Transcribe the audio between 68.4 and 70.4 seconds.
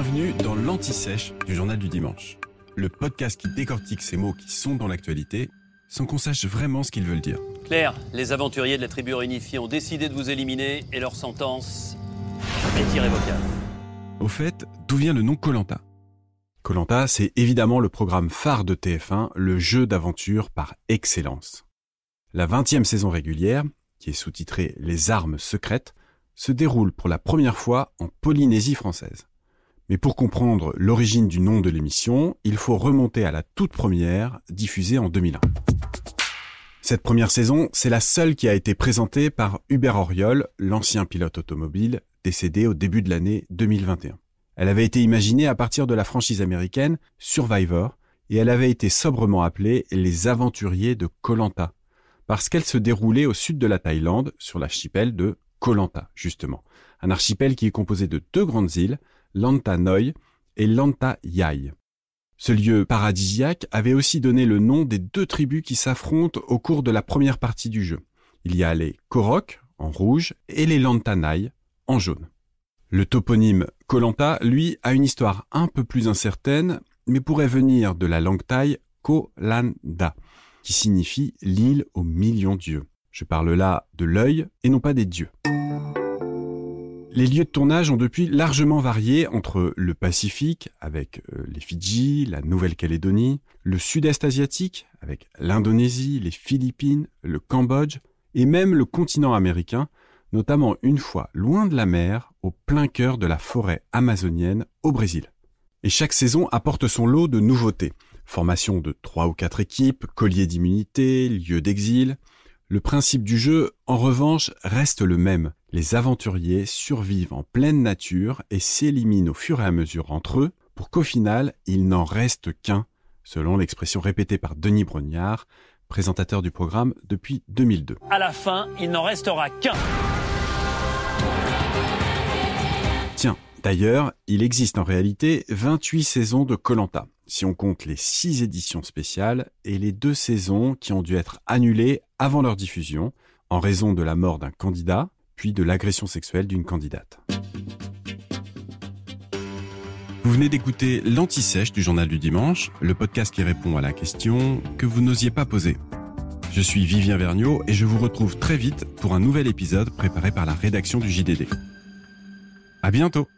Il y a les Korok, en rouge,